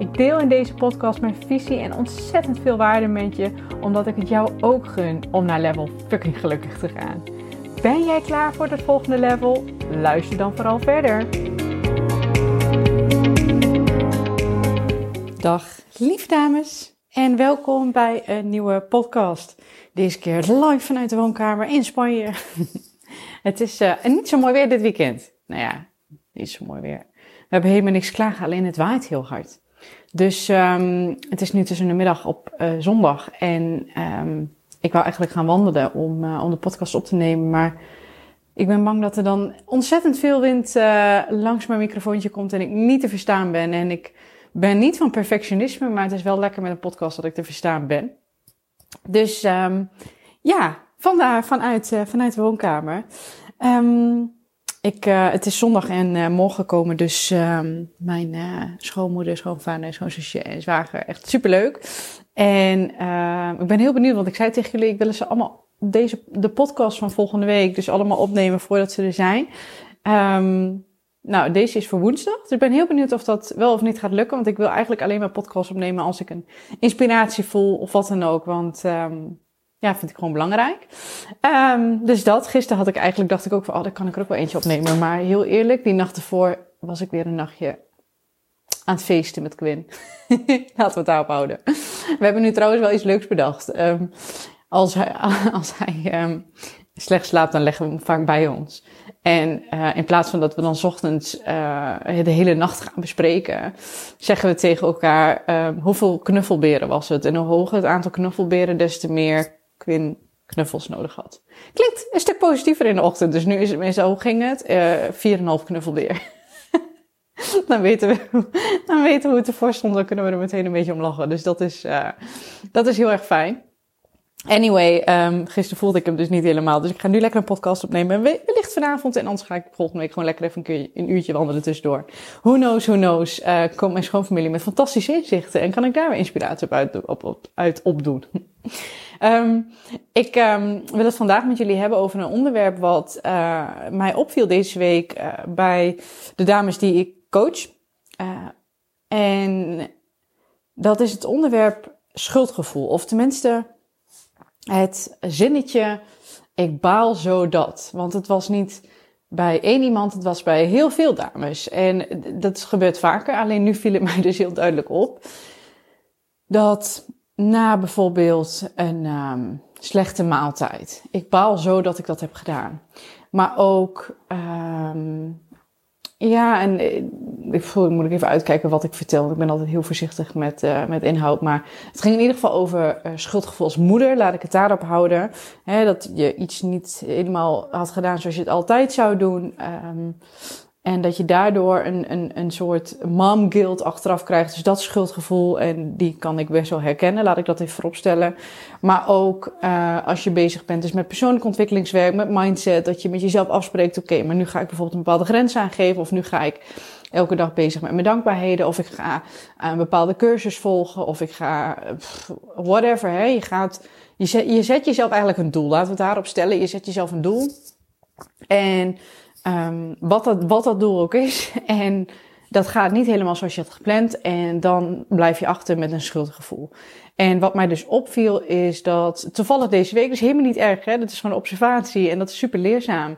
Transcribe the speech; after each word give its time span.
Ik 0.00 0.14
deel 0.14 0.38
in 0.38 0.48
deze 0.48 0.74
podcast 0.74 1.20
mijn 1.20 1.36
visie 1.46 1.78
en 1.78 1.94
ontzettend 1.94 2.60
veel 2.60 2.76
waarde 2.76 3.06
met 3.06 3.36
je, 3.36 3.52
omdat 3.80 4.06
ik 4.06 4.16
het 4.16 4.28
jou 4.28 4.60
ook 4.60 4.86
gun 4.86 5.22
om 5.30 5.44
naar 5.44 5.60
level 5.60 5.88
fucking 6.08 6.40
gelukkig 6.40 6.78
te 6.78 6.88
gaan. 6.88 7.22
Ben 7.82 8.04
jij 8.04 8.20
klaar 8.20 8.54
voor 8.54 8.66
het 8.66 8.82
volgende 8.82 9.18
level? 9.18 9.64
Luister 9.90 10.36
dan 10.36 10.56
vooral 10.56 10.78
verder. 10.78 11.26
Dag 15.40 15.80
lieve 15.98 16.28
dames 16.28 16.96
en 17.08 17.36
welkom 17.36 17.92
bij 17.92 18.22
een 18.28 18.48
nieuwe 18.48 18.80
podcast. 18.80 19.62
Deze 19.92 20.18
keer 20.18 20.36
live 20.36 20.80
vanuit 20.80 21.10
de 21.10 21.16
woonkamer 21.16 21.68
in 21.68 21.84
Spanje. 21.84 22.32
het 23.42 23.60
is 23.60 23.80
uh, 23.80 24.04
niet 24.04 24.28
zo 24.28 24.38
mooi 24.38 24.52
weer 24.52 24.68
dit 24.68 24.80
weekend. 24.80 25.32
Nou 25.46 25.60
ja, 25.60 25.86
niet 26.32 26.50
zo 26.50 26.64
mooi 26.64 26.80
weer. 26.80 27.06
We 27.14 27.46
hebben 27.48 27.70
helemaal 27.70 27.92
niks 27.92 28.10
klagen, 28.10 28.44
alleen 28.44 28.64
het 28.64 28.76
waait 28.76 29.08
heel 29.08 29.26
hard. 29.26 29.60
Dus 30.12 30.48
um, 30.48 31.16
het 31.28 31.40
is 31.40 31.52
nu 31.52 31.62
tussen 31.62 31.88
de 31.88 31.94
middag 31.94 32.26
op 32.26 32.54
uh, 32.58 32.72
zondag. 32.78 33.30
En 33.30 33.90
um, 33.98 34.54
ik 34.80 34.92
wou 34.92 35.04
eigenlijk 35.04 35.32
gaan 35.32 35.46
wandelen 35.46 35.94
om, 35.94 36.24
uh, 36.24 36.44
om 36.44 36.50
de 36.50 36.56
podcast 36.56 36.94
op 36.94 37.04
te 37.04 37.14
nemen. 37.14 37.50
Maar 37.50 37.76
ik 38.54 38.66
ben 38.66 38.84
bang 38.84 39.00
dat 39.00 39.16
er 39.16 39.24
dan 39.24 39.54
ontzettend 39.64 40.18
veel 40.18 40.40
wind 40.40 40.76
uh, 40.76 41.20
langs 41.28 41.66
mijn 41.66 41.80
microfoontje 41.80 42.28
komt 42.28 42.52
en 42.52 42.60
ik 42.60 42.68
niet 42.68 43.00
te 43.00 43.08
verstaan 43.08 43.52
ben. 43.52 43.72
En 43.72 43.90
ik 43.90 44.12
ben 44.52 44.78
niet 44.78 44.96
van 44.96 45.10
perfectionisme, 45.10 45.88
maar 45.88 46.02
het 46.02 46.12
is 46.12 46.22
wel 46.22 46.38
lekker 46.38 46.62
met 46.62 46.70
een 46.70 46.78
podcast 46.78 47.16
dat 47.16 47.24
ik 47.24 47.34
te 47.34 47.44
verstaan 47.44 47.86
ben. 47.86 48.10
Dus 49.08 49.44
um, 49.44 49.90
ja, 50.40 50.78
vandaar 50.98 51.44
vanuit, 51.44 51.96
vanuit 52.04 52.34
de 52.34 52.42
woonkamer. 52.42 53.04
Ik, 54.80 55.06
uh, 55.06 55.30
het 55.30 55.46
is 55.46 55.58
zondag 55.58 55.88
en 55.88 56.14
uh, 56.14 56.28
morgen 56.28 56.66
komen 56.66 56.96
dus 56.96 57.30
uh, 57.30 57.60
mijn 57.96 58.34
uh, 58.34 58.62
schoonmoeder, 58.76 59.36
schoonvader, 59.36 59.92
schoonzusje 59.92 60.42
en 60.42 60.62
zwager. 60.62 61.02
Echt 61.02 61.28
superleuk. 61.28 61.80
En 62.32 62.80
ik 63.60 63.66
ben 63.66 63.78
heel 63.78 63.92
benieuwd, 63.92 64.14
want 64.14 64.26
ik 64.26 64.34
zei 64.34 64.50
tegen 64.50 64.70
jullie, 64.70 64.94
ik 64.94 64.98
wil 64.98 65.12
ze 65.12 65.26
allemaal 65.26 65.68
deze, 65.78 66.22
de 66.26 66.48
podcast 66.48 66.98
van 66.98 67.10
volgende 67.10 67.46
week 67.46 67.74
dus 67.74 67.88
allemaal 67.88 68.16
opnemen 68.16 68.60
voordat 68.60 68.92
ze 68.92 69.02
er 69.02 69.12
zijn. 69.12 69.48
Um, 70.02 70.84
nou, 71.22 71.50
deze 71.50 71.78
is 71.78 71.88
voor 71.88 72.00
woensdag. 72.00 72.42
Dus 72.42 72.50
ik 72.50 72.58
ben 72.58 72.72
heel 72.72 72.86
benieuwd 72.86 73.12
of 73.12 73.24
dat 73.24 73.52
wel 73.56 73.72
of 73.72 73.82
niet 73.82 73.98
gaat 73.98 74.12
lukken. 74.12 74.36
Want 74.36 74.48
ik 74.48 74.56
wil 74.56 74.68
eigenlijk 74.68 75.02
alleen 75.02 75.20
maar 75.20 75.30
podcast 75.30 75.70
opnemen 75.70 76.04
als 76.04 76.20
ik 76.20 76.30
een 76.30 76.46
inspiratie 76.78 77.44
voel 77.44 77.76
of 77.76 77.92
wat 77.92 78.08
dan 78.08 78.22
ook. 78.22 78.44
Want 78.44 78.84
ja, 79.80 79.94
vind 79.96 80.10
ik 80.10 80.16
gewoon 80.16 80.32
belangrijk. 80.32 80.86
Um, 81.74 82.04
dus 82.04 82.24
dat. 82.24 82.46
Gisteren 82.46 82.78
had 82.78 82.86
ik 82.86 82.96
eigenlijk, 82.96 83.30
dacht 83.30 83.46
ik 83.46 83.52
ook 83.52 83.64
van, 83.64 83.74
oh, 83.74 83.82
daar 83.82 83.92
kan 83.92 84.06
ik 84.06 84.14
er 84.14 84.22
ook 84.22 84.28
wel 84.28 84.38
eentje 84.38 84.56
opnemen. 84.56 84.98
Maar 84.98 85.18
heel 85.18 85.44
eerlijk, 85.44 85.84
die 85.84 85.92
nacht 85.92 86.16
ervoor 86.16 86.58
was 86.80 87.00
ik 87.00 87.10
weer 87.10 87.26
een 87.26 87.34
nachtje 87.34 87.78
aan 88.84 88.94
het 88.94 89.04
feesten 89.04 89.42
met 89.42 89.54
Quinn. 89.54 89.86
Laten 90.76 90.92
we 90.92 90.98
het 90.98 91.06
daarop 91.06 91.26
houden. 91.26 91.60
We 92.18 92.24
hebben 92.24 92.42
nu 92.42 92.52
trouwens 92.52 92.82
wel 92.82 92.92
iets 92.92 93.02
leuks 93.02 93.26
bedacht. 93.26 93.78
Um, 93.78 94.12
als 94.68 94.94
hij, 94.94 95.12
als 95.52 95.72
hij 95.78 96.22
um, 96.22 96.46
slecht 96.94 97.26
slaapt, 97.26 97.52
dan 97.52 97.62
leggen 97.62 97.84
we 97.84 97.90
hem 97.90 98.00
vaak 98.00 98.26
bij 98.26 98.48
ons. 98.48 98.84
En 99.22 99.64
uh, 99.74 99.96
in 99.96 100.04
plaats 100.04 100.30
van 100.30 100.40
dat 100.40 100.54
we 100.54 100.62
dan 100.62 100.76
ochtends 100.82 101.40
uh, 101.40 101.96
de 102.04 102.30
hele 102.30 102.54
nacht 102.54 102.80
gaan 102.80 103.00
bespreken, 103.00 103.74
zeggen 104.16 104.48
we 104.48 104.54
tegen 104.54 104.86
elkaar 104.86 105.42
hoeveel 105.82 106.18
knuffelberen 106.18 106.88
was 106.88 107.08
het. 107.08 107.24
En 107.24 107.36
hoe 107.36 107.46
hoger 107.46 107.76
het 107.76 107.84
aantal 107.84 108.10
knuffelberen, 108.10 108.76
des 108.76 109.00
te 109.00 109.12
meer 109.12 109.58
Quinn 109.84 110.18
knuffels 110.46 110.88
nodig 110.88 111.14
had. 111.14 111.42
Klinkt 111.72 112.08
een 112.10 112.20
stuk 112.20 112.38
positiever 112.38 112.86
in 112.86 112.94
de 112.94 113.02
ochtend. 113.02 113.32
Dus 113.32 113.44
nu 113.44 113.54
is 113.54 113.70
het 113.70 113.78
meer 113.78 113.92
zo, 113.92 114.16
ging 114.16 114.42
het? 114.42 114.70
Uh, 114.70 115.58
4,5 115.58 115.64
knuffelbeer. 115.64 116.22
dan, 117.68 117.80
weten 117.80 118.08
we, 118.08 118.16
dan 118.86 119.02
weten 119.02 119.22
we 119.22 119.28
hoe 119.28 119.36
het 119.36 119.48
ervoor 119.48 119.74
stond. 119.74 119.94
Dan 119.94 120.04
kunnen 120.04 120.24
we 120.24 120.30
er 120.30 120.38
meteen 120.38 120.66
een 120.66 120.72
beetje 120.72 120.92
om 120.92 121.00
lachen. 121.00 121.28
Dus 121.28 121.42
dat 121.42 121.60
is, 121.60 121.84
uh, 121.84 122.08
dat 122.72 122.86
is 122.86 122.96
heel 122.96 123.10
erg 123.10 123.24
fijn. 123.24 123.62
Anyway, 124.46 125.04
um, 125.26 125.46
gisteren 125.46 125.78
voelde 125.78 125.98
ik 125.98 126.06
hem 126.06 126.16
dus 126.16 126.28
niet 126.28 126.44
helemaal. 126.44 126.80
Dus 126.80 126.90
ik 126.90 127.00
ga 127.00 127.08
nu 127.08 127.20
lekker 127.20 127.38
een 127.38 127.46
podcast 127.46 127.84
opnemen. 127.84 128.22
Wellicht 128.22 128.72
vanavond. 128.72 129.16
En 129.16 129.26
anders 129.26 129.46
ga 129.46 129.54
ik 129.54 129.64
volgende 129.72 130.00
week 130.00 130.12
gewoon 130.12 130.24
lekker 130.24 130.44
even 130.44 130.58
een, 130.58 130.64
keer, 130.64 130.90
een 130.94 131.10
uurtje 131.10 131.32
wandelen 131.32 131.62
tussendoor. 131.62 132.04
Who 132.42 132.52
knows, 132.52 132.86
who 132.86 132.96
knows. 132.96 133.40
Uh, 133.40 133.62
komt 133.76 133.92
mijn 133.92 134.04
schoonfamilie 134.04 134.50
met 134.50 134.62
fantastische 134.62 135.12
inzichten. 135.12 135.60
En 135.60 135.70
kan 135.70 135.84
ik 135.84 135.94
daar 135.94 136.08
weer 136.08 136.18
inspiratie 136.18 136.66
op, 136.66 136.72
uit, 136.72 137.04
op, 137.06 137.24
op, 137.24 137.46
uit 137.54 137.80
opdoen. 137.82 138.24
um, 139.20 139.70
ik 140.12 140.36
um, 140.36 140.82
wil 140.92 141.04
het 141.04 141.16
vandaag 141.16 141.44
met 141.44 141.58
jullie 141.58 141.76
hebben 141.76 141.98
over 141.98 142.20
een 142.20 142.26
onderwerp 142.26 142.78
wat 142.78 143.18
uh, 143.26 143.88
mij 143.90 144.14
opviel 144.14 144.46
deze 144.46 144.78
week 144.78 145.18
uh, 145.18 145.32
bij 145.48 146.00
de 146.34 146.44
dames 146.44 146.78
die 146.78 146.94
ik 146.94 147.14
coach. 147.30 147.68
en 149.08 149.90
dat 150.74 151.00
is 151.00 151.12
het 151.12 151.24
onderwerp 151.24 151.98
schuldgevoel. 152.12 152.86
Of 152.86 153.04
tenminste 153.04 153.66
het 154.60 155.16
zinnetje, 155.20 156.00
ik 156.54 156.80
baal 156.80 157.14
zo 157.14 157.48
dat. 157.48 157.90
Want 157.92 158.12
het 158.12 158.26
was 158.26 158.48
niet 158.48 158.82
bij 159.28 159.60
één 159.60 159.82
iemand, 159.82 160.12
het 160.12 160.22
was 160.22 160.42
bij 160.42 160.64
heel 160.64 160.90
veel 160.90 161.14
dames. 161.14 161.68
En 161.68 162.06
dat 162.40 162.60
gebeurt 162.60 162.98
vaker, 162.98 163.34
alleen 163.34 163.62
nu 163.62 163.74
viel 163.74 163.92
het 163.92 164.02
mij 164.02 164.20
dus 164.28 164.38
heel 164.38 164.52
duidelijk 164.52 164.90
op. 164.90 165.24
Dat 166.46 167.06
na 167.48 167.78
bijvoorbeeld 167.78 168.70
een 168.74 169.06
um, 169.06 169.62
slechte 169.78 170.24
maaltijd, 170.24 171.04
ik 171.10 171.30
baal 171.30 171.58
zo 171.58 171.82
dat 171.82 171.98
ik 171.98 172.06
dat 172.06 172.20
heb 172.20 172.34
gedaan. 172.34 172.82
Maar 173.30 173.52
ook 173.56 174.16
um, 174.28 175.40
ja, 176.28 176.60
en 176.60 176.78
eh, 176.78 176.96
ik 177.50 177.74
moet 177.74 178.04
ik 178.04 178.10
even 178.10 178.28
uitkijken 178.28 178.68
wat 178.68 178.84
ik 178.84 178.94
vertel. 178.94 179.30
Ik 179.30 179.36
ben 179.36 179.50
altijd 179.50 179.68
heel 179.68 179.82
voorzichtig 179.82 180.34
met, 180.34 180.62
uh, 180.62 180.86
met 180.86 181.02
inhoud. 181.02 181.40
Maar 181.40 181.64
het 181.92 182.00
ging 182.00 182.14
in 182.14 182.20
ieder 182.20 182.34
geval 182.34 182.52
over 182.52 183.06
uh, 183.06 183.12
schuldgevoel 183.14 183.66
als 183.66 183.76
moeder. 183.76 184.16
Laat 184.16 184.34
ik 184.34 184.42
het 184.42 184.52
daarop 184.52 184.82
houden. 184.82 185.30
Hè, 185.64 185.84
dat 185.84 186.10
je 186.14 186.34
iets 186.34 186.62
niet 186.62 187.02
helemaal 187.06 187.68
had 187.70 187.90
gedaan 187.90 188.18
zoals 188.18 188.36
je 188.36 188.42
het 188.42 188.50
altijd 188.50 188.92
zou 188.92 189.16
doen. 189.16 189.54
Um, 189.84 190.16
en 190.82 191.00
dat 191.00 191.16
je 191.16 191.24
daardoor 191.24 191.84
een, 191.84 192.12
een, 192.12 192.30
een 192.34 192.50
soort 192.50 192.96
mom 193.04 193.52
guilt 193.52 193.82
achteraf 193.82 194.22
krijgt. 194.22 194.54
Dus 194.54 194.62
dat 194.62 194.80
schuldgevoel. 194.80 195.60
En 195.60 195.96
die 195.96 196.16
kan 196.18 196.38
ik 196.38 196.48
best 196.48 196.70
wel 196.70 196.80
herkennen. 196.80 197.24
Laat 197.24 197.38
ik 197.38 197.44
dat 197.44 197.60
even 197.60 197.74
vooropstellen. 197.74 198.34
Maar 198.80 199.08
ook 199.08 199.56
uh, 199.64 200.06
als 200.06 200.24
je 200.24 200.30
bezig 200.30 200.64
bent 200.64 200.82
dus 200.82 200.92
met 200.92 201.06
persoonlijk 201.06 201.44
ontwikkelingswerk, 201.44 202.14
met 202.14 202.28
mindset. 202.28 202.84
Dat 202.84 203.02
je 203.02 203.08
met 203.08 203.20
jezelf 203.20 203.48
afspreekt. 203.48 203.98
Oké, 203.98 204.22
maar 204.22 204.34
nu 204.34 204.46
ga 204.46 204.60
ik 204.60 204.66
bijvoorbeeld 204.66 204.96
een 204.96 205.02
bepaalde 205.02 205.24
grens 205.24 205.56
aangeven. 205.56 206.00
Of 206.00 206.10
nu 206.10 206.22
ga 206.22 206.42
ik 206.42 206.60
elke 207.10 207.36
dag 207.36 207.54
bezig 207.54 207.80
met 207.80 207.92
mijn 207.92 208.04
dankbaarheden. 208.04 208.66
Of 208.66 208.78
ik 208.78 208.86
ga 208.86 209.22
een 209.58 209.76
bepaalde 209.76 210.16
cursus 210.16 210.58
volgen. 210.58 211.06
Of 211.06 211.20
ik 211.20 211.30
ga 211.30 211.78
pff, 211.98 212.30
whatever. 212.54 213.10
Hè. 213.10 213.24
Je, 213.24 213.42
gaat, 213.42 213.86
je, 214.16 214.26
zet, 214.26 214.50
je 214.50 214.62
zet 214.62 214.84
jezelf 214.84 215.10
eigenlijk 215.10 215.38
een 215.38 215.50
doel. 215.50 215.68
Laten 215.68 215.84
we 215.84 215.88
het 215.88 215.98
daarop 215.98 216.26
stellen. 216.26 216.60
Je 216.60 216.66
zet 216.66 216.86
jezelf 216.86 217.10
een 217.10 217.22
doel. 217.22 217.50
En 218.46 218.98
Um, 219.46 219.96
wat, 220.00 220.24
dat, 220.24 220.44
wat 220.44 220.64
dat 220.64 220.80
doel 220.80 221.00
ook 221.00 221.14
is. 221.14 221.52
En 221.66 222.06
dat 222.48 222.66
gaat 222.66 222.92
niet 222.92 223.06
helemaal 223.06 223.36
zoals 223.36 223.54
je 223.54 223.60
had 223.60 223.72
gepland. 223.72 224.20
En 224.20 224.60
dan 224.60 225.04
blijf 225.08 225.38
je 225.38 225.46
achter 225.46 225.78
met 225.78 225.92
een 225.92 226.00
schuldgevoel. 226.00 226.70
En 227.14 227.38
wat 227.38 227.54
mij 227.54 227.66
dus 227.66 227.86
opviel 227.86 228.40
is 228.40 228.82
dat, 228.82 229.28
toevallig 229.32 229.68
deze 229.68 229.94
week, 229.94 230.10
dus 230.10 230.20
helemaal 230.20 230.44
niet 230.44 230.56
erg, 230.56 230.84
hè, 230.84 230.98
dat 230.98 231.10
is 231.10 231.20
gewoon 231.20 231.36
observatie 231.36 232.10
en 232.10 232.18
dat 232.18 232.28
is 232.28 232.38
super 232.38 232.58
leerzaam. 232.58 233.16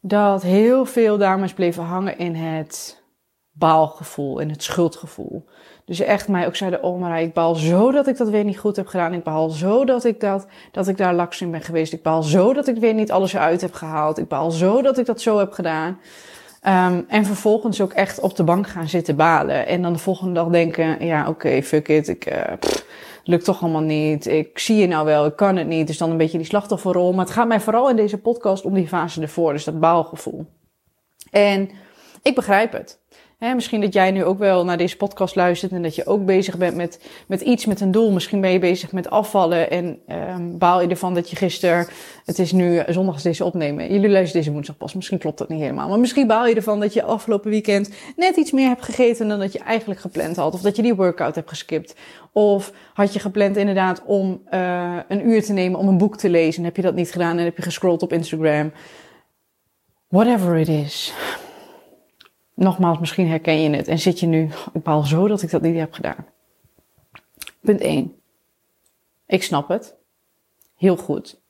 Dat 0.00 0.42
heel 0.42 0.84
veel 0.84 1.18
dames 1.18 1.52
bleven 1.52 1.82
hangen 1.82 2.18
in 2.18 2.34
het 2.34 3.02
baalgevoel, 3.50 4.38
in 4.38 4.50
het 4.50 4.62
schuldgevoel. 4.62 5.48
Dus 5.88 6.00
echt 6.00 6.28
mij 6.28 6.46
ook 6.46 6.56
zeiden, 6.56 6.82
oh 6.82 7.00
maar 7.00 7.22
ik 7.22 7.32
baal 7.32 7.54
zo 7.54 7.90
dat 7.90 8.06
ik 8.06 8.16
dat 8.16 8.28
weer 8.28 8.44
niet 8.44 8.58
goed 8.58 8.76
heb 8.76 8.86
gedaan. 8.86 9.12
Ik 9.12 9.22
baal 9.22 9.50
zo 9.50 9.84
dat 9.84 10.04
ik, 10.04 10.20
dat, 10.20 10.46
dat 10.72 10.88
ik 10.88 10.96
daar 10.96 11.14
laks 11.14 11.40
in 11.40 11.50
ben 11.50 11.60
geweest. 11.60 11.92
Ik 11.92 12.02
baal 12.02 12.22
zo 12.22 12.52
dat 12.52 12.68
ik 12.68 12.76
weer 12.76 12.94
niet 12.94 13.10
alles 13.10 13.32
eruit 13.32 13.60
heb 13.60 13.72
gehaald. 13.72 14.18
Ik 14.18 14.28
baal 14.28 14.50
zo 14.50 14.82
dat 14.82 14.98
ik 14.98 15.06
dat 15.06 15.20
zo 15.20 15.38
heb 15.38 15.52
gedaan. 15.52 15.98
Um, 16.66 17.04
en 17.08 17.24
vervolgens 17.24 17.80
ook 17.80 17.92
echt 17.92 18.20
op 18.20 18.36
de 18.36 18.44
bank 18.44 18.66
gaan 18.68 18.88
zitten 18.88 19.16
balen. 19.16 19.66
En 19.66 19.82
dan 19.82 19.92
de 19.92 19.98
volgende 19.98 20.32
dag 20.32 20.48
denken, 20.48 21.04
ja 21.04 21.28
oké, 21.28 21.62
fuck 21.62 21.88
it. 21.88 22.08
Ik, 22.08 22.32
uh, 22.32 22.42
lukt 23.24 23.44
toch 23.44 23.62
allemaal 23.62 23.80
niet. 23.80 24.26
Ik 24.26 24.58
zie 24.58 24.76
je 24.76 24.86
nou 24.86 25.04
wel, 25.04 25.26
ik 25.26 25.36
kan 25.36 25.56
het 25.56 25.66
niet. 25.66 25.86
Dus 25.86 25.98
dan 25.98 26.10
een 26.10 26.16
beetje 26.16 26.38
die 26.38 26.46
slachtofferrol. 26.46 27.12
Maar 27.12 27.24
het 27.24 27.34
gaat 27.34 27.48
mij 27.48 27.60
vooral 27.60 27.90
in 27.90 27.96
deze 27.96 28.18
podcast 28.18 28.64
om 28.64 28.74
die 28.74 28.88
fase 28.88 29.22
ervoor. 29.22 29.52
Dus 29.52 29.64
dat 29.64 29.80
baalgevoel. 29.80 30.46
En 31.30 31.70
ik 32.22 32.34
begrijp 32.34 32.72
het. 32.72 32.98
Hè, 33.38 33.54
misschien 33.54 33.80
dat 33.80 33.92
jij 33.92 34.10
nu 34.10 34.24
ook 34.24 34.38
wel 34.38 34.64
naar 34.64 34.76
deze 34.76 34.96
podcast 34.96 35.34
luistert 35.34 35.72
en 35.72 35.82
dat 35.82 35.94
je 35.94 36.06
ook 36.06 36.24
bezig 36.24 36.56
bent 36.56 36.76
met, 36.76 37.00
met 37.26 37.40
iets, 37.40 37.66
met 37.66 37.80
een 37.80 37.90
doel. 37.90 38.12
Misschien 38.12 38.40
ben 38.40 38.50
je 38.50 38.58
bezig 38.58 38.92
met 38.92 39.10
afvallen 39.10 39.70
en 39.70 39.98
um, 40.08 40.58
baal 40.58 40.80
je 40.80 40.88
ervan 40.88 41.14
dat 41.14 41.30
je 41.30 41.36
gisteren, 41.36 41.86
het 42.24 42.38
is 42.38 42.52
nu 42.52 42.82
zondag 42.88 43.16
is 43.16 43.22
deze 43.22 43.44
opnemen. 43.44 43.92
Jullie 43.92 44.08
luisteren 44.08 44.40
deze 44.40 44.52
woensdag 44.52 44.76
pas, 44.76 44.94
misschien 44.94 45.18
klopt 45.18 45.38
dat 45.38 45.48
niet 45.48 45.60
helemaal. 45.60 45.88
Maar 45.88 45.98
misschien 45.98 46.26
baal 46.26 46.46
je 46.46 46.54
ervan 46.54 46.80
dat 46.80 46.92
je 46.92 47.02
afgelopen 47.02 47.50
weekend 47.50 47.90
net 48.16 48.36
iets 48.36 48.50
meer 48.50 48.68
hebt 48.68 48.84
gegeten 48.84 49.28
dan 49.28 49.38
dat 49.38 49.52
je 49.52 49.58
eigenlijk 49.58 50.00
gepland 50.00 50.36
had. 50.36 50.54
Of 50.54 50.60
dat 50.60 50.76
je 50.76 50.82
die 50.82 50.94
workout 50.94 51.34
hebt 51.34 51.48
geskipt. 51.48 51.94
Of 52.32 52.72
had 52.94 53.12
je 53.12 53.18
gepland 53.18 53.56
inderdaad 53.56 54.02
om 54.04 54.42
uh, 54.50 54.96
een 55.08 55.28
uur 55.28 55.42
te 55.42 55.52
nemen 55.52 55.78
om 55.78 55.88
een 55.88 55.98
boek 55.98 56.16
te 56.16 56.28
lezen 56.28 56.58
en 56.58 56.64
heb 56.64 56.76
je 56.76 56.82
dat 56.82 56.94
niet 56.94 57.10
gedaan 57.10 57.38
en 57.38 57.44
heb 57.44 57.56
je 57.56 57.62
gescrolld 57.62 58.02
op 58.02 58.12
Instagram. 58.12 58.72
Whatever 60.08 60.56
it 60.56 60.68
is. 60.68 61.12
Nogmaals, 62.58 62.98
misschien 62.98 63.28
herken 63.28 63.60
je 63.60 63.70
het 63.70 63.88
en 63.88 63.98
zit 63.98 64.20
je 64.20 64.26
nu, 64.26 64.48
baal 64.72 65.02
zo 65.02 65.28
dat 65.28 65.42
ik 65.42 65.50
dat 65.50 65.62
niet 65.62 65.76
heb 65.76 65.92
gedaan. 65.92 66.26
Punt 67.60 67.80
1. 67.80 68.14
Ik 69.26 69.42
snap 69.42 69.68
het. 69.68 69.96
Heel 70.76 70.96
goed. 70.96 71.40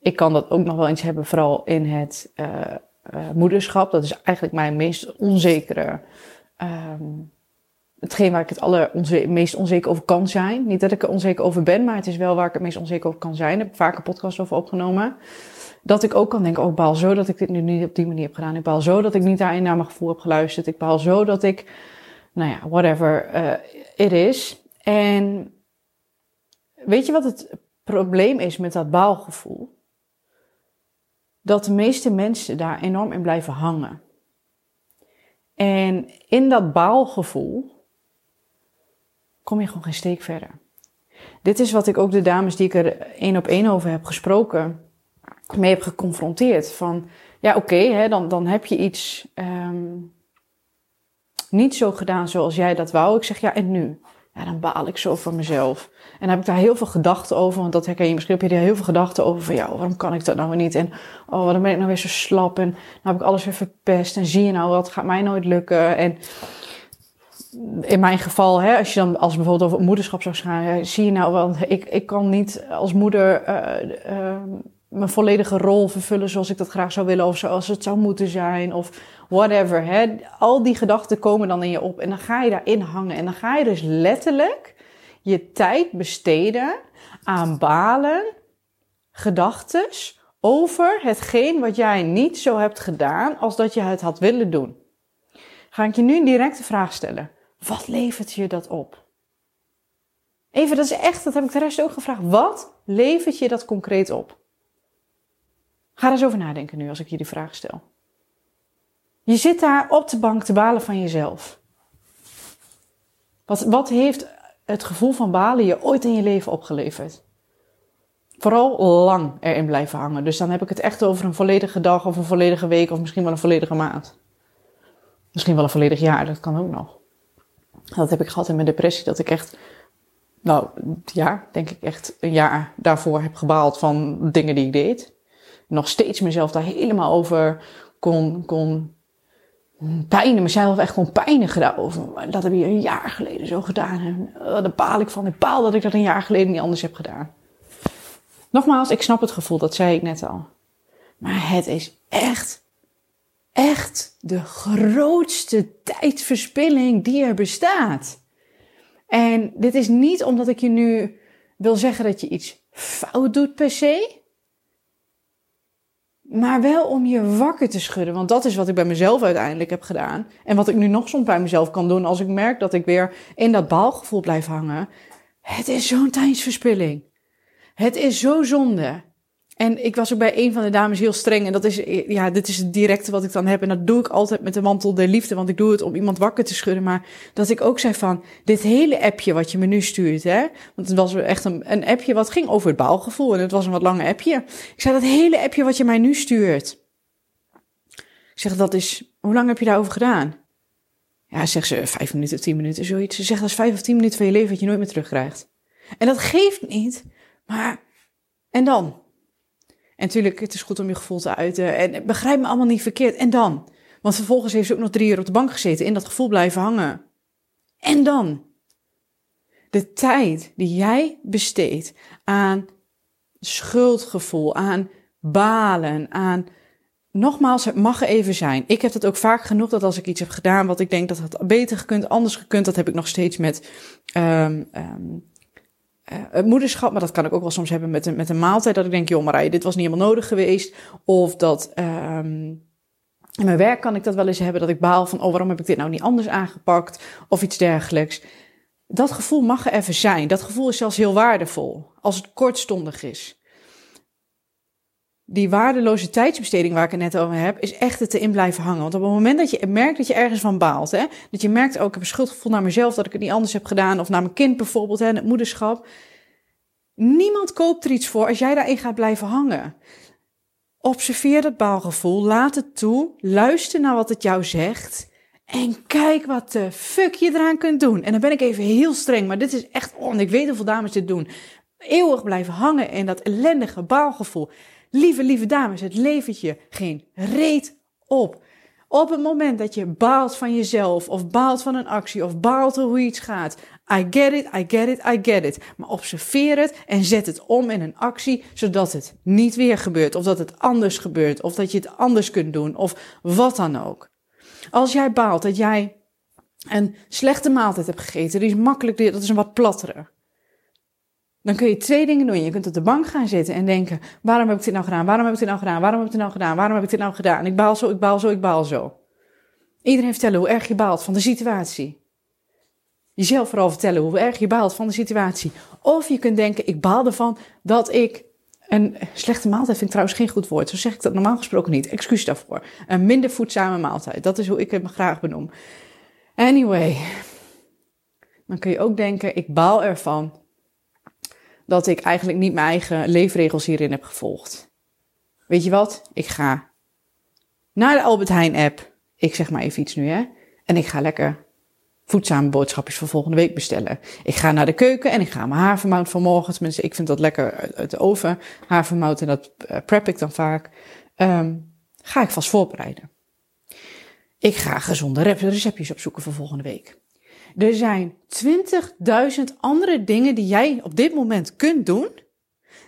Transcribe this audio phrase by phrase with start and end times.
[0.00, 3.90] Ik kan dat ook nog wel eens hebben, vooral in het uh, moederschap.
[3.90, 6.00] Dat is eigenlijk mijn meest onzekere,
[6.58, 7.32] um,
[8.00, 8.90] hetgeen waar ik het aller
[9.28, 10.66] meest onzeker over kan zijn.
[10.66, 12.76] Niet dat ik er onzeker over ben, maar het is wel waar ik het meest
[12.76, 13.50] onzeker over kan zijn.
[13.50, 15.16] Daar heb ik vaak een podcast over opgenomen
[15.82, 17.94] dat ik ook kan denken, oh, ik baal zo dat ik dit nu niet op
[17.94, 18.56] die manier heb gedaan.
[18.56, 20.66] Ik baal zo dat ik niet daarin naar mijn gevoel heb geluisterd.
[20.66, 21.72] Ik baal zo dat ik,
[22.32, 23.52] nou ja, whatever uh,
[23.96, 24.62] it is.
[24.82, 25.52] En
[26.74, 29.76] weet je wat het probleem is met dat baalgevoel?
[31.40, 34.02] Dat de meeste mensen daar enorm in blijven hangen.
[35.54, 37.77] En in dat baalgevoel
[39.48, 40.48] kom je gewoon geen steek verder.
[41.42, 44.04] Dit is wat ik ook de dames die ik er één op één over heb
[44.04, 44.80] gesproken
[45.56, 46.72] mee heb geconfronteerd.
[46.72, 47.08] Van
[47.40, 50.12] ja, oké, dan, dan heb je iets um,
[51.50, 53.16] niet zo gedaan zoals jij dat wou.
[53.16, 54.00] Ik zeg ja, en nu?
[54.34, 55.90] Ja, dan baal ik zo van mezelf.
[56.12, 58.36] En dan heb ik daar heel veel gedachten over, want dat herken je misschien.
[58.38, 60.58] Heb je er heel veel gedachten over van ja, waarom kan ik dat nou weer
[60.58, 60.74] niet?
[60.74, 60.90] En
[61.26, 64.16] oh, dan ben ik nou weer zo slap en dan heb ik alles weer verpest.
[64.16, 65.96] En zie je nou, wat gaat mij nooit lukken?
[65.96, 66.18] En
[67.80, 71.10] in mijn geval, hè, als je dan als bijvoorbeeld over moederschap zou gaan, zie je
[71.10, 74.36] nou, want ik, ik kan niet als moeder uh,
[74.88, 78.28] mijn volledige rol vervullen zoals ik dat graag zou willen, of zoals het zou moeten
[78.28, 78.90] zijn, of
[79.28, 79.84] whatever.
[79.84, 80.16] Hè.
[80.38, 83.16] Al die gedachten komen dan in je op en dan ga je daarin hangen.
[83.16, 84.74] En dan ga je dus letterlijk
[85.22, 86.74] je tijd besteden
[87.22, 88.24] aan balen,
[89.10, 89.88] gedachten
[90.40, 94.76] over hetgeen wat jij niet zo hebt gedaan als dat je het had willen doen.
[95.70, 97.30] Ga ik je nu een directe vraag stellen.
[97.66, 99.06] Wat levert je dat op?
[100.50, 102.22] Even, dat is echt, dat heb ik de rest ook gevraagd.
[102.22, 104.36] Wat levert je dat concreet op?
[105.94, 107.80] Ga er eens over nadenken nu als ik je die vraag stel.
[109.22, 111.58] Je zit daar op de bank te balen van jezelf.
[113.44, 114.26] Wat, wat heeft
[114.64, 117.22] het gevoel van balen je ooit in je leven opgeleverd?
[118.38, 120.24] Vooral lang erin blijven hangen.
[120.24, 123.00] Dus dan heb ik het echt over een volledige dag of een volledige week of
[123.00, 124.18] misschien wel een volledige maand.
[125.32, 126.97] Misschien wel een volledig jaar, dat kan ook nog.
[128.00, 129.56] Dat heb ik gehad in mijn depressie, dat ik echt,
[130.40, 130.66] nou
[131.04, 135.16] ja, denk ik echt een jaar daarvoor heb gebaald van dingen die ik deed
[135.68, 137.64] nog steeds mezelf daar helemaal over
[137.98, 138.94] kon, kon
[140.08, 142.30] pijnen, mezelf echt gewoon pijnigen daarover.
[142.30, 144.00] Dat heb je een jaar geleden zo gedaan.
[144.00, 145.26] En uh, daar baal ik van.
[145.26, 147.34] Ik baal dat ik dat een jaar geleden niet anders heb gedaan.
[148.50, 150.46] Nogmaals, ik snap het gevoel, dat zei ik net al.
[151.18, 152.62] Maar het is echt,
[153.58, 158.22] echt de grootste tijdverspilling die er bestaat.
[159.06, 161.18] En dit is niet omdat ik je nu
[161.56, 164.16] wil zeggen dat je iets fout doet per se.
[166.22, 168.14] Maar wel om je wakker te schudden.
[168.14, 170.26] Want dat is wat ik bij mezelf uiteindelijk heb gedaan.
[170.44, 172.84] En wat ik nu nog soms bij mezelf kan doen als ik merk dat ik
[172.84, 174.88] weer in dat baalgevoel blijf hangen.
[175.40, 177.04] Het is zo'n tijdsverspilling.
[177.74, 179.02] Het is zo zonde.
[179.58, 181.46] En ik was ook bij een van de dames heel streng.
[181.46, 183.62] En dat is, ja, dit is het directe wat ik dan heb.
[183.62, 185.34] En dat doe ik altijd met de mantel der liefde.
[185.34, 186.82] Want ik doe het om iemand wakker te schudden.
[186.82, 190.46] Maar dat ik ook zei van, dit hele appje wat je me nu stuurt, hè.
[190.74, 193.34] Want het was echt een, een appje wat ging over het baalgevoel.
[193.34, 194.44] En het was een wat lange appje.
[194.74, 196.78] Ik zei, dat hele appje wat je mij nu stuurt.
[198.34, 200.34] Ik zeg, dat is, hoe lang heb je daarover gedaan?
[201.26, 203.16] Ja, zegt ze, vijf minuten, tien minuten, zoiets.
[203.16, 204.88] Ze zegt, dat is vijf of tien minuten van je leven wat je nooit meer
[204.88, 205.50] terugkrijgt.
[205.98, 207.04] En dat geeft niet.
[207.46, 207.80] Maar,
[208.50, 209.06] en dan?
[209.98, 211.76] En natuurlijk, het is goed om je gevoel te uiten.
[211.76, 213.14] En begrijp me allemaal niet verkeerd.
[213.14, 213.68] En dan?
[214.02, 216.28] Want vervolgens heeft ze ook nog drie uur op de bank gezeten, in dat gevoel
[216.28, 217.04] blijven hangen.
[217.78, 218.44] En dan?
[219.70, 221.92] De tijd die jij besteedt
[222.24, 222.66] aan
[223.40, 224.90] schuldgevoel, aan
[225.20, 226.46] balen, aan.
[227.10, 228.64] Nogmaals, het mag even zijn.
[228.66, 231.08] Ik heb het ook vaak genoeg dat als ik iets heb gedaan wat ik denk
[231.08, 233.70] dat het beter gekund, anders gekund, dat heb ik nog steeds met
[234.16, 235.24] um, um,
[236.12, 238.74] uh, moederschap, maar dat kan ik ook wel soms hebben met een, met een maaltijd.
[238.74, 240.74] Dat ik denk, joh Marije, dit was niet helemaal nodig geweest.
[241.04, 242.66] Of dat um,
[243.38, 245.48] in mijn werk kan ik dat wel eens hebben, dat ik baal van, oh waarom
[245.48, 247.02] heb ik dit nou niet anders aangepakt?
[247.28, 248.22] Of iets dergelijks.
[248.86, 250.28] Dat gevoel mag er even zijn.
[250.28, 253.37] Dat gevoel is zelfs heel waardevol, als het kortstondig is.
[255.30, 258.80] Die waardeloze tijdsbesteding waar ik het net over heb, is echt het erin blijven hangen.
[258.80, 261.48] Want op het moment dat je merkt dat je ergens van baalt, hè, dat je
[261.48, 263.64] merkt, ook oh, ik heb een schuldgevoel naar mezelf dat ik het niet anders heb
[263.64, 265.86] gedaan, of naar mijn kind bijvoorbeeld, hè, het moederschap.
[266.94, 269.74] Niemand koopt er iets voor als jij daarin gaat blijven hangen.
[270.78, 275.08] Observeer dat baalgevoel, laat het toe, luister naar wat het jou zegt
[275.44, 278.02] en kijk wat de fuck je eraan kunt doen.
[278.02, 280.64] En dan ben ik even heel streng, maar dit is echt, oh, ik weet hoeveel
[280.64, 281.28] dames dit doen.
[281.78, 284.50] Eeuwig blijven hangen in dat ellendige baalgevoel.
[284.90, 288.42] Lieve, lieve dames, het levert je geen reet op.
[288.88, 292.76] Op het moment dat je baalt van jezelf, of baalt van een actie, of baalt
[292.76, 293.56] hoe iets gaat.
[293.92, 295.58] I get it, I get it, I get it.
[295.76, 300.14] Maar observeer het en zet het om in een actie, zodat het niet weer gebeurt,
[300.14, 303.76] of dat het anders gebeurt, of dat je het anders kunt doen, of wat dan
[303.76, 304.08] ook.
[304.70, 305.96] Als jij baalt dat jij
[306.68, 310.06] een slechte maaltijd hebt gegeten, die is makkelijk, dat is een wat plattere.
[311.48, 312.44] Dan kun je twee dingen doen.
[312.44, 315.06] Je kunt op de bank gaan zitten en denken: waarom heb ik dit nou gedaan?
[315.06, 315.80] Waarom heb ik dit nou gedaan?
[315.80, 316.56] Waarom heb ik dit nou gedaan?
[316.56, 317.46] Waarom heb ik dit nou gedaan?
[317.46, 318.96] Ik baal zo, ik baal zo, ik baal zo.
[319.82, 322.02] Iedereen vertellen hoe erg je baalt van de situatie.
[323.14, 325.52] Jezelf vooral vertellen hoe erg je baalt van de situatie.
[325.82, 328.24] Of je kunt denken: ik baal ervan dat ik
[328.66, 330.68] een slechte maaltijd vind ik trouwens geen goed woord.
[330.68, 331.88] Zo zeg ik dat normaal gesproken niet.
[331.88, 332.64] Excuus daarvoor.
[332.86, 334.22] Een minder voedzame maaltijd.
[334.22, 335.50] Dat is hoe ik het me graag benoem.
[336.34, 336.96] Anyway.
[338.46, 340.32] Dan kun je ook denken, ik baal ervan
[341.68, 344.70] dat ik eigenlijk niet mijn eigen leefregels hierin heb gevolgd.
[345.46, 346.10] Weet je wat?
[346.12, 346.70] Ik ga
[347.72, 348.92] naar de Albert Heijn app.
[349.16, 350.24] Ik zeg maar even iets nu, hè.
[350.64, 351.46] En ik ga lekker
[352.04, 353.98] voedzame boodschapjes voor volgende week bestellen.
[354.22, 356.54] Ik ga naar de keuken en ik ga mijn havermout van morgen.
[356.54, 358.38] Tenminste, ik vind dat lekker uit de oven.
[358.66, 360.70] Havermout en dat eh, prep ik dan vaak.
[361.16, 361.72] Um,
[362.02, 363.10] ga ik vast voorbereiden.
[364.38, 366.98] Ik ga gezonde receptjes opzoeken voor volgende week.
[367.58, 372.08] Er zijn 20.000 andere dingen die jij op dit moment kunt doen.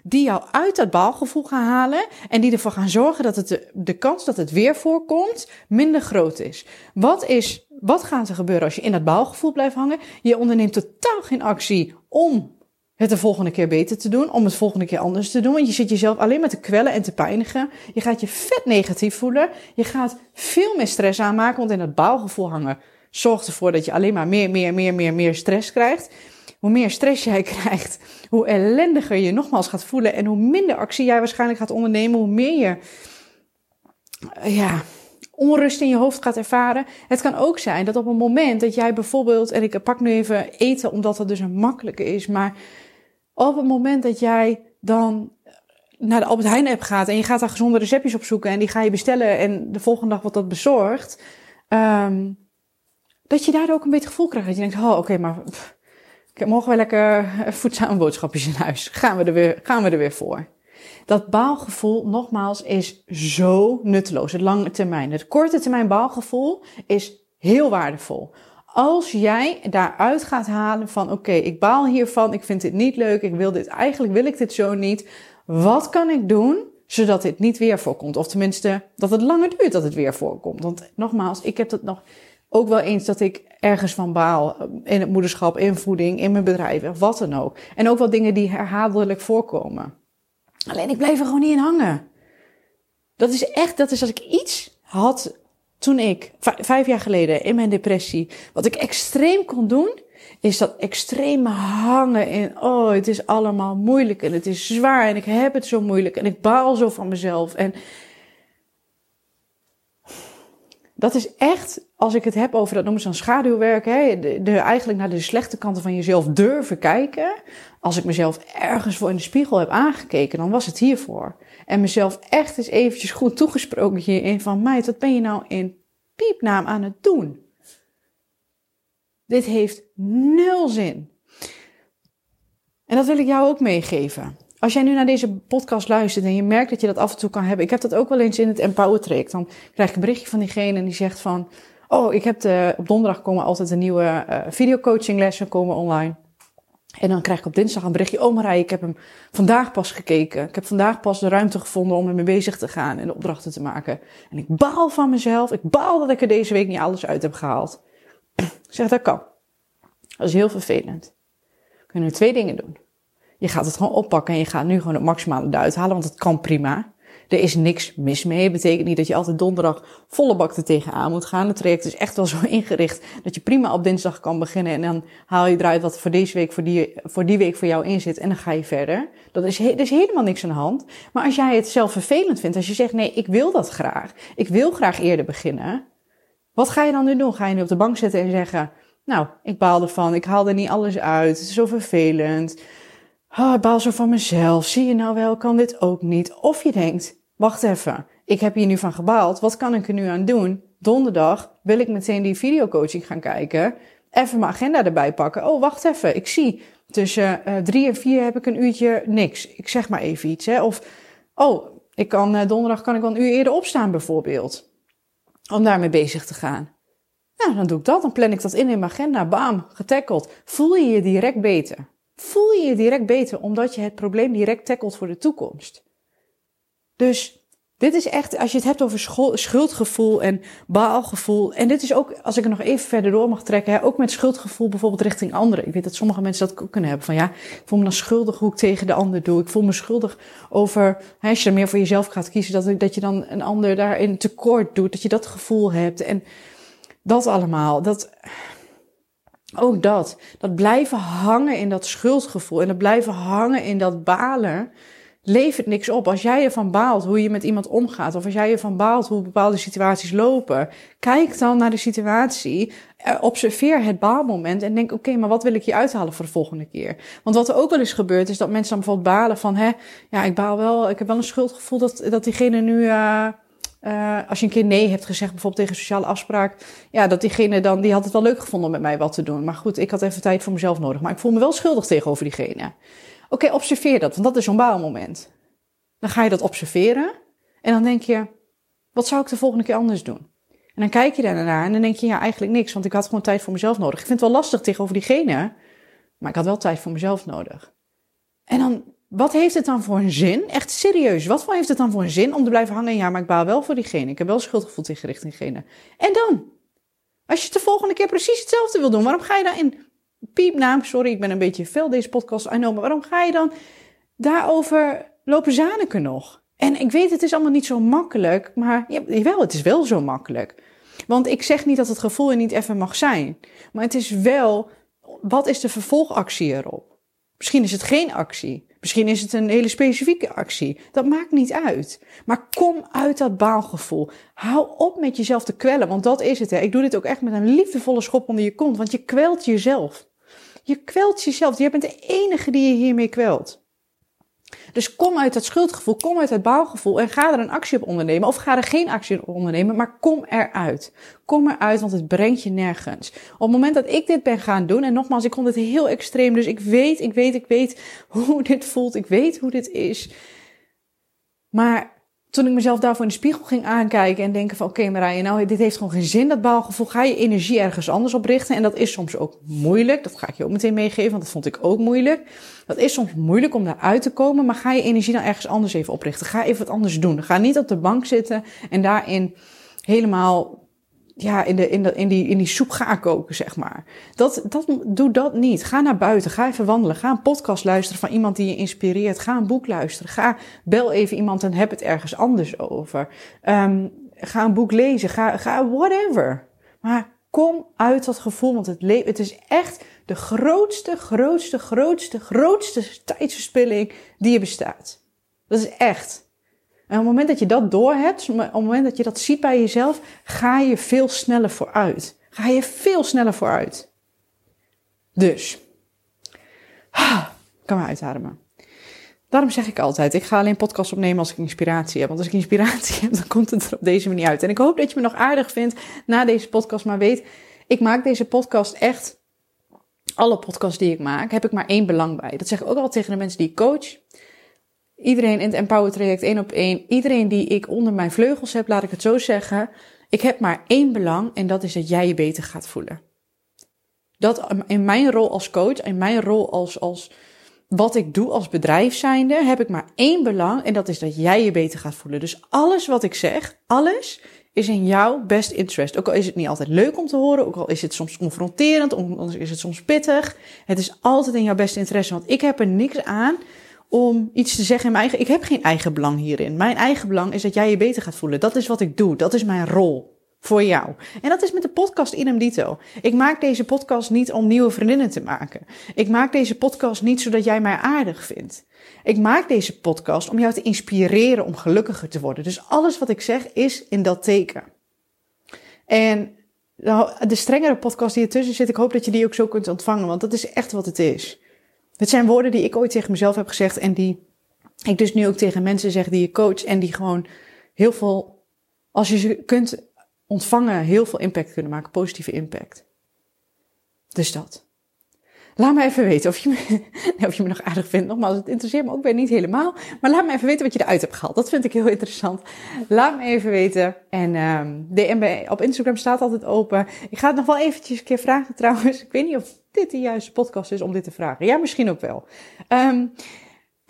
[0.02, 2.06] Die jou uit dat baalgevoel gaan halen.
[2.28, 6.38] En die ervoor gaan zorgen dat het de, kans dat het weer voorkomt minder groot
[6.38, 6.66] is.
[6.94, 7.66] Wat, is.
[7.80, 9.98] wat gaat er gebeuren als je in dat baalgevoel blijft hangen?
[10.22, 12.58] Je onderneemt totaal geen actie om
[12.94, 15.52] het de volgende keer beter te doen, om het volgende keer anders te doen.
[15.52, 17.70] Want je zit jezelf alleen maar te kwellen en te pijnigen.
[17.94, 19.48] Je gaat je vet negatief voelen.
[19.74, 22.78] Je gaat veel meer stress aanmaken, want in dat baalgevoel hangen
[23.10, 26.10] zorgt ervoor dat je alleen maar meer, meer, meer, meer, meer stress krijgt.
[26.58, 27.98] Hoe meer stress jij krijgt,
[28.28, 32.28] hoe ellendiger je nogmaals gaat voelen en hoe minder actie jij waarschijnlijk gaat ondernemen, hoe
[32.28, 32.76] meer je
[34.42, 34.82] ja,
[35.30, 36.86] onrust in je hoofd gaat ervaren.
[37.08, 40.10] Het kan ook zijn dat op een moment dat jij bijvoorbeeld, en ik pak nu
[40.10, 42.54] even eten omdat dat dus een makkelijke is, maar
[43.34, 45.32] op het moment dat jij dan
[45.98, 48.58] naar de Albert Heijn app gaat en je gaat daar gezonde receptjes op zoeken en
[48.58, 51.22] die ga je bestellen en de volgende dag wordt dat bezorgd,
[51.68, 52.39] um,
[53.30, 54.48] dat je daar ook een beetje gevoel krijgt.
[54.48, 55.76] Dat je denkt, oh oké, maar pff,
[56.46, 58.88] mogen we lekker voedzame boodschapjes in huis?
[58.88, 60.46] Gaan we, er weer, gaan we er weer voor?
[61.04, 64.32] Dat baalgevoel, nogmaals, is zo nutteloos.
[64.32, 65.12] Het lange termijn.
[65.12, 68.30] Het korte termijn baalgevoel is heel waardevol.
[68.66, 73.22] Als jij daaruit gaat halen van oké, ik baal hiervan, ik vind dit niet leuk,
[73.22, 75.08] ik wil dit, eigenlijk wil ik dit zo niet.
[75.44, 78.16] Wat kan ik doen zodat dit niet weer voorkomt?
[78.16, 80.62] Of tenminste, dat het langer duurt dat het weer voorkomt.
[80.62, 82.02] Want nogmaals, ik heb dat nog
[82.52, 84.56] ook wel eens dat ik ergens van baal.
[84.84, 87.56] In het moederschap, in voeding, in mijn bedrijf, wat dan ook.
[87.76, 89.94] En ook wel dingen die herhaaldelijk voorkomen.
[90.68, 92.08] Alleen ik blijf er gewoon niet in hangen.
[93.16, 95.38] Dat is echt, dat is als ik iets had
[95.78, 99.98] toen ik, vijf jaar geleden in mijn depressie, wat ik extreem kon doen,
[100.40, 105.16] is dat extreme hangen in, oh, het is allemaal moeilijk en het is zwaar en
[105.16, 107.54] ik heb het zo moeilijk en ik baal zo van mezelf.
[107.54, 107.74] En
[110.94, 114.58] dat is echt, als ik het heb over, dat noemen ze dan schaduwwerk, hè, de,
[114.58, 117.42] eigenlijk naar de slechte kanten van jezelf durven kijken.
[117.80, 121.36] Als ik mezelf ergens voor in de spiegel heb aangekeken, dan was het hiervoor.
[121.66, 125.76] En mezelf echt eens eventjes goed toegesproken hierin van, meid, wat ben je nou in
[126.14, 127.40] piepnaam aan het doen?
[129.26, 129.82] Dit heeft
[130.34, 131.10] nul zin.
[132.86, 134.36] En dat wil ik jou ook meegeven.
[134.58, 137.18] Als jij nu naar deze podcast luistert en je merkt dat je dat af en
[137.18, 137.64] toe kan hebben.
[137.64, 139.32] Ik heb dat ook wel eens in het Empower Traject.
[139.32, 141.48] Dan krijg ik een berichtje van diegene en die zegt van...
[141.92, 146.14] Oh, ik heb de, op donderdag komen altijd een nieuwe uh, videocoachinglessen komen online.
[147.00, 148.24] En dan krijg ik op dinsdag een berichtje.
[148.24, 148.96] Oh Marij, ik heb hem
[149.30, 150.48] vandaag pas gekeken.
[150.48, 153.52] Ik heb vandaag pas de ruimte gevonden om ermee bezig te gaan en de opdrachten
[153.52, 154.00] te maken.
[154.30, 155.52] En ik baal van mezelf.
[155.52, 157.82] Ik baal dat ik er deze week niet alles uit heb gehaald.
[158.34, 159.22] Ik zeg, dat kan.
[160.16, 161.14] Dat is heel vervelend.
[161.78, 162.76] We kunnen twee dingen doen.
[163.38, 166.04] Je gaat het gewoon oppakken en je gaat nu gewoon het maximale eruit halen, want
[166.04, 166.92] het kan prima.
[167.30, 168.42] Er is niks mis mee.
[168.42, 171.46] Het betekent niet dat je altijd donderdag volle bak er tegenaan moet gaan.
[171.46, 174.72] Het traject is echt wel zo ingericht dat je prima op dinsdag kan beginnen.
[174.72, 177.68] En dan haal je eruit wat voor deze week, voor die, voor die week voor
[177.68, 178.18] jou in zit.
[178.18, 179.08] En dan ga je verder.
[179.32, 180.84] Dat is, er is helemaal niks aan de hand.
[181.12, 184.12] Maar als jij het zelf vervelend vindt, als je zegt nee, ik wil dat graag.
[184.34, 185.84] Ik wil graag eerder beginnen.
[186.52, 187.34] Wat ga je dan nu doen?
[187.34, 188.70] Ga je nu op de bank zitten en zeggen,
[189.04, 190.14] nou, ik baal ervan.
[190.14, 191.38] Ik haal er niet alles uit.
[191.38, 192.60] Het is zo vervelend.
[193.38, 194.64] Oh, ik baal zo van mezelf.
[194.64, 196.34] Zie je nou wel, kan dit ook niet.
[196.34, 198.06] Of je denkt, wacht even.
[198.24, 199.40] Ik heb hier nu van gebaald.
[199.40, 200.62] Wat kan ik er nu aan doen?
[200.78, 203.74] Donderdag wil ik meteen die videocoaching gaan kijken.
[204.10, 205.46] Even mijn agenda erbij pakken.
[205.48, 206.16] Oh, wacht even.
[206.16, 209.48] Ik zie tussen uh, drie en vier heb ik een uurtje niks.
[209.48, 210.46] Ik zeg maar even iets.
[210.46, 210.62] Hè.
[210.62, 210.82] Of,
[211.34, 214.70] oh, ik kan, uh, donderdag kan ik wel een uur eerder opstaan bijvoorbeeld.
[215.52, 216.68] Om daarmee bezig te gaan.
[217.36, 218.02] Nou, dan doe ik dat.
[218.02, 219.24] Dan plan ik dat in in mijn agenda.
[219.24, 220.32] Bam, getackeld.
[220.44, 221.88] Voel je je direct beter
[222.20, 225.84] voel je je direct beter omdat je het probleem direct tackelt voor de toekomst.
[227.00, 227.38] Dus
[227.76, 228.98] dit is echt, als je het hebt over
[229.38, 231.52] schuldgevoel en baalgevoel.
[231.52, 233.98] En dit is ook, als ik er nog even verder door mag trekken, hè, ook
[233.98, 235.66] met schuldgevoel bijvoorbeeld richting anderen.
[235.66, 237.06] Ik weet dat sommige mensen dat ook kunnen hebben.
[237.06, 239.40] Van ja, ik voel me dan schuldig hoe ik tegen de ander doe.
[239.40, 242.80] Ik voel me schuldig over, hè, als je er meer voor jezelf gaat kiezen, dat,
[242.80, 244.92] dat je dan een ander daarin tekort doet.
[244.92, 246.00] Dat je dat gevoel hebt.
[246.00, 246.24] En
[247.02, 247.82] dat allemaal.
[247.82, 248.10] Dat,
[249.56, 250.16] ook dat.
[250.38, 254.72] Dat blijven hangen in dat schuldgevoel en dat blijven hangen in dat balen.
[255.22, 256.08] Levert niks op.
[256.08, 259.22] Als jij ervan baalt hoe je met iemand omgaat, of als jij ervan baalt hoe
[259.22, 265.16] bepaalde situaties lopen, kijk dan naar de situatie, eh, observeer het baalmoment en denk: oké,
[265.16, 266.96] maar wat wil ik je uithalen voor de volgende keer?
[267.24, 269.70] Want wat er ook wel eens gebeurt, is dat mensen dan bijvoorbeeld balen van: hè,
[270.10, 272.90] ja, ik baal wel, ik heb wel een schuldgevoel dat, dat diegene nu.
[273.80, 276.56] Uh, als je een keer nee hebt gezegd, bijvoorbeeld tegen een sociale afspraak,
[276.90, 279.22] ja, dat diegene dan, die had het wel leuk gevonden om met mij wat te
[279.22, 279.44] doen.
[279.44, 281.00] Maar goed, ik had even tijd voor mezelf nodig.
[281.00, 282.72] Maar ik voel me wel schuldig tegenover diegene.
[283.32, 285.30] Oké, observeer dat, want dat is zo'n baalmoment.
[285.98, 287.12] Dan ga je dat observeren
[287.60, 288.26] en dan denk je,
[288.92, 290.28] wat zou ik de volgende keer anders doen?
[290.48, 293.04] En dan kijk je daarnaar en dan denk je, ja, eigenlijk niks, want ik had
[293.04, 294.00] gewoon tijd voor mezelf nodig.
[294.00, 295.52] Ik vind het wel lastig tegenover diegene,
[296.18, 297.74] maar ik had wel tijd voor mezelf nodig.
[298.44, 300.48] En dan wat heeft het dan voor een zin?
[300.48, 302.96] Echt serieus, wat heeft het dan voor een zin om te blijven hangen?
[302.96, 304.10] Ja, maar ik baal wel voor diegene.
[304.10, 305.64] Ik heb wel schuldgevoel tegen diegene.
[305.96, 306.44] En dan?
[307.26, 309.89] Als je de volgende keer precies hetzelfde wil doen, waarom ga je dan in
[310.32, 313.52] piepnaam, sorry, ik ben een beetje veel deze podcast, I maar waarom ga je dan
[314.16, 316.42] daarover lopen zaniken nog?
[316.56, 320.00] En ik weet, het is allemaal niet zo makkelijk, maar jawel, het is wel zo
[320.00, 320.54] makkelijk.
[321.06, 323.38] Want ik zeg niet dat het gevoel er niet even mag zijn,
[323.72, 324.70] maar het is wel,
[325.22, 326.98] wat is de vervolgactie erop?
[327.36, 328.68] Misschien is het geen actie.
[328.80, 330.78] Misschien is het een hele specifieke actie.
[330.92, 332.02] Dat maakt niet uit.
[332.24, 334.10] Maar kom uit dat baalgevoel.
[334.34, 336.50] Hou op met jezelf te kwellen, want dat is het.
[336.50, 336.58] Hè.
[336.58, 339.44] Ik doe dit ook echt met een liefdevolle schop onder je kont, want je kwelt
[339.44, 340.08] jezelf.
[340.62, 341.58] Je kwelt jezelf.
[341.58, 343.60] Je bent de enige die je hiermee kwelt.
[344.72, 347.88] Dus kom uit dat schuldgevoel, kom uit dat bouwgevoel en ga er een actie op
[347.88, 348.28] ondernemen.
[348.28, 350.92] Of ga er geen actie op ondernemen, maar kom eruit.
[351.24, 353.12] Kom eruit, want het brengt je nergens.
[353.32, 355.88] Op het moment dat ik dit ben gaan doen, en nogmaals, ik vond het heel
[355.88, 359.68] extreem, dus ik weet, ik weet, ik weet hoe dit voelt, ik weet hoe dit
[359.68, 360.10] is.
[361.48, 361.99] Maar
[362.30, 365.22] toen ik mezelf daarvoor in de spiegel ging aankijken en denken van oké okay, Marije,
[365.22, 368.56] nou dit heeft gewoon geen zin, dat baalgevoel, ga je energie ergens anders op richten.
[368.56, 371.32] En dat is soms ook moeilijk, dat ga ik je ook meteen meegeven, want dat
[371.32, 372.30] vond ik ook moeilijk.
[372.66, 375.74] Dat is soms moeilijk om daaruit te komen, maar ga je energie dan ergens anders
[375.74, 376.26] even oprichten.
[376.26, 377.22] Ga even wat anders doen.
[377.22, 379.34] Ga niet op de bank zitten en daarin
[379.80, 380.59] helemaal
[381.22, 383.84] ja, in, de, in, de, in, die, in die soep ga koken, zeg maar.
[384.14, 385.64] Dat, dat, doe dat niet.
[385.64, 386.96] Ga naar buiten, ga even wandelen.
[386.96, 389.18] Ga een podcast luisteren van iemand die je inspireert.
[389.18, 390.12] Ga een boek luisteren.
[390.12, 393.08] Ga, bel even iemand en heb het ergens anders over.
[393.44, 395.08] Um, ga een boek lezen.
[395.08, 396.48] Ga, ga whatever.
[396.80, 403.04] Maar kom uit dat gevoel, want het, het is echt de grootste, grootste, grootste, grootste
[403.04, 405.04] tijdsverspilling die er bestaat.
[405.48, 406.29] Dat is echt.
[406.90, 409.40] En op het moment dat je dat doorhebt, op het moment dat je dat ziet
[409.40, 412.16] bij jezelf, ga je veel sneller vooruit.
[412.30, 413.92] Ga je veel sneller vooruit.
[415.12, 415.58] Dus,
[417.64, 418.38] kan maar uitademen.
[419.28, 422.08] Daarom zeg ik altijd, ik ga alleen podcast opnemen als ik inspiratie heb.
[422.08, 424.42] Want als ik inspiratie heb, dan komt het er op deze manier uit.
[424.42, 425.74] En ik hoop dat je me nog aardig vindt
[426.06, 426.84] na deze podcast.
[426.84, 427.24] Maar weet,
[427.66, 429.20] ik maak deze podcast echt,
[430.14, 432.36] alle podcasts die ik maak, heb ik maar één belang bij.
[432.36, 433.96] Dat zeg ik ook al tegen de mensen die ik coach.
[435.02, 436.84] Iedereen in het Empower traject één op één.
[436.88, 439.70] Iedereen die ik onder mijn vleugels heb, laat ik het zo zeggen.
[440.08, 443.00] Ik heb maar één belang en dat is dat jij je beter gaat voelen.
[444.18, 447.10] Dat in mijn rol als coach, in mijn rol als, als
[447.68, 451.16] wat ik doe als bedrijf zijnde, heb ik maar één belang en dat is dat
[451.16, 452.20] jij je beter gaat voelen.
[452.20, 454.20] Dus alles wat ik zeg, alles
[454.52, 455.98] is in jouw best interest.
[455.98, 458.16] Ook al is het niet altijd leuk om te horen, ook al is het soms
[458.16, 460.36] confronterend, ook al is het soms pittig.
[460.66, 463.36] Het is altijd in jouw best interesse, want ik heb er niks aan
[463.90, 465.20] om iets te zeggen in mijn eigen.
[465.20, 466.56] Ik heb geen eigen belang hierin.
[466.56, 468.40] Mijn eigen belang is dat jij je beter gaat voelen.
[468.40, 469.16] Dat is wat ik doe.
[469.16, 470.94] Dat is mijn rol voor jou.
[471.22, 472.78] En dat is met de podcast in dito.
[473.02, 475.66] Ik maak deze podcast niet om nieuwe vriendinnen te maken.
[475.94, 478.64] Ik maak deze podcast niet zodat jij mij aardig vindt.
[479.02, 482.44] Ik maak deze podcast om jou te inspireren om gelukkiger te worden.
[482.44, 484.64] Dus alles wat ik zeg is in dat teken.
[485.86, 486.34] En
[487.26, 490.06] de strengere podcast die ertussen zit, ik hoop dat je die ook zo kunt ontvangen,
[490.06, 491.40] want dat is echt wat het is.
[492.00, 494.26] Het zijn woorden die ik ooit tegen mezelf heb gezegd en die
[494.82, 497.26] ik dus nu ook tegen mensen zeg die je coach en die gewoon
[497.74, 498.44] heel veel,
[498.90, 499.82] als je ze kunt
[500.26, 502.84] ontvangen, heel veel impact kunnen maken, positieve impact.
[504.08, 504.68] Dus dat.
[505.54, 506.80] Laat me even weten of je me,
[507.26, 508.06] of je me nog aardig vindt.
[508.06, 509.74] Nogmaals, het interesseert me ook weer niet helemaal.
[510.00, 511.34] Maar laat me even weten wat je eruit hebt gehaald.
[511.34, 512.42] Dat vind ik heel interessant.
[512.88, 513.96] Laat me even weten.
[514.10, 516.86] En um, DM op Instagram staat altijd open.
[517.10, 519.02] Ik ga het nog wel eventjes een keer vragen trouwens.
[519.10, 521.46] Ik weet niet of dit de juiste podcast is om dit te vragen.
[521.46, 522.24] Ja, misschien ook wel.
[522.68, 523.12] Um,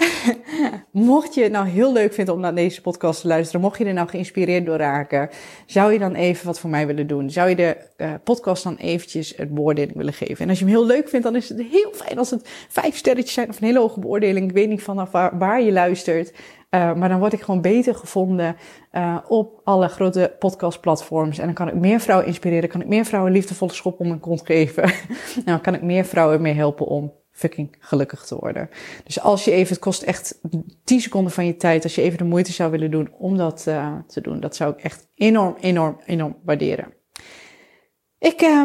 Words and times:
mocht 0.93 1.35
je 1.35 1.43
het 1.43 1.53
nou 1.53 1.69
heel 1.69 1.93
leuk 1.93 2.13
vinden 2.13 2.35
om 2.35 2.41
naar 2.41 2.55
deze 2.55 2.81
podcast 2.81 3.21
te 3.21 3.27
luisteren, 3.27 3.61
mocht 3.61 3.79
je 3.79 3.85
er 3.85 3.93
nou 3.93 4.09
geïnspireerd 4.09 4.67
door 4.67 4.77
raken, 4.77 5.29
zou 5.67 5.93
je 5.93 5.99
dan 5.99 6.15
even 6.15 6.47
wat 6.47 6.61
voor 6.61 6.71
mij 6.71 6.87
willen 6.87 7.07
doen? 7.07 7.31
Zou 7.31 7.49
je 7.49 7.57
de 7.57 7.77
uh, 7.97 8.15
podcast 8.25 8.63
dan 8.65 8.77
eventjes 8.77 9.37
het 9.37 9.55
beoordeling 9.55 9.97
willen 9.97 10.13
geven? 10.13 10.45
En 10.45 10.49
als 10.49 10.59
je 10.59 10.65
hem 10.65 10.75
heel 10.75 10.87
leuk 10.87 11.09
vindt, 11.09 11.25
dan 11.25 11.37
is 11.37 11.49
het 11.49 11.63
heel 11.63 11.93
fijn 11.93 12.19
als 12.19 12.31
het 12.31 12.49
vijf 12.69 12.97
sterretjes 12.97 13.35
zijn 13.35 13.49
of 13.49 13.61
een 13.61 13.67
hele 13.67 13.79
hoge 13.79 14.01
beoordeling. 14.01 14.49
Ik 14.49 14.55
weet 14.55 14.69
niet 14.69 14.83
vanaf 14.83 15.11
waar, 15.11 15.63
je 15.63 15.73
luistert. 15.73 16.33
Uh, 16.71 16.95
maar 16.95 17.09
dan 17.09 17.19
word 17.19 17.33
ik 17.33 17.41
gewoon 17.41 17.61
beter 17.61 17.95
gevonden 17.95 18.57
uh, 18.93 19.17
op 19.29 19.61
alle 19.65 19.89
grote 19.89 20.37
podcastplatforms. 20.39 21.39
En 21.39 21.45
dan 21.45 21.55
kan 21.55 21.69
ik 21.69 21.75
meer 21.75 22.01
vrouwen 22.01 22.27
inspireren, 22.27 22.69
kan 22.69 22.81
ik 22.81 22.87
meer 22.87 23.05
vrouwen 23.05 23.33
liefdevolle 23.33 23.73
schop 23.73 24.01
om 24.01 24.09
hun 24.09 24.21
kont 24.21 24.47
geven. 24.47 24.83
en 24.83 24.93
dan 25.45 25.61
kan 25.61 25.75
ik 25.75 25.83
meer 25.83 26.05
vrouwen 26.05 26.43
mee 26.43 26.55
helpen 26.55 26.87
om 26.87 27.13
fucking 27.41 27.77
gelukkig 27.79 28.25
te 28.25 28.37
worden. 28.37 28.71
Dus 29.05 29.21
als 29.21 29.45
je 29.45 29.51
even, 29.51 29.69
het 29.69 29.83
kost 29.83 30.03
echt 30.03 30.41
10 30.85 31.01
seconden 31.01 31.33
van 31.33 31.47
je 31.47 31.57
tijd, 31.57 31.83
als 31.83 31.95
je 31.95 32.03
even 32.03 32.19
de 32.19 32.25
moeite 32.25 32.53
zou 32.53 32.71
willen 32.71 32.91
doen 32.91 33.11
om 33.19 33.37
dat 33.37 33.65
uh, 33.69 33.95
te 34.07 34.21
doen, 34.21 34.41
dat 34.41 34.57
zou 34.57 34.73
ik 34.73 34.83
echt 34.83 35.09
enorm, 35.15 35.57
enorm, 35.61 36.01
enorm 36.07 36.37
waarderen. 36.45 36.93
Ik 38.19 38.43
uh, 38.43 38.63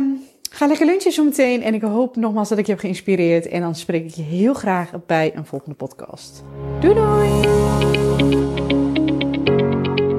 ga 0.51 0.67
lekker 0.67 0.85
lunchen 0.85 1.11
zo 1.11 1.23
meteen 1.23 1.63
en 1.63 1.73
ik 1.73 1.81
hoop 1.81 2.15
nogmaals 2.15 2.49
dat 2.49 2.57
ik 2.57 2.65
je 2.65 2.71
heb 2.71 2.81
geïnspireerd. 2.81 3.47
En 3.47 3.61
dan 3.61 3.75
spreek 3.75 4.05
ik 4.05 4.13
je 4.13 4.23
heel 4.23 4.53
graag 4.53 5.05
bij 5.05 5.35
een 5.35 5.45
volgende 5.45 5.75
podcast. 5.75 6.43
Doei 6.79 6.93
doei! 6.93 8.44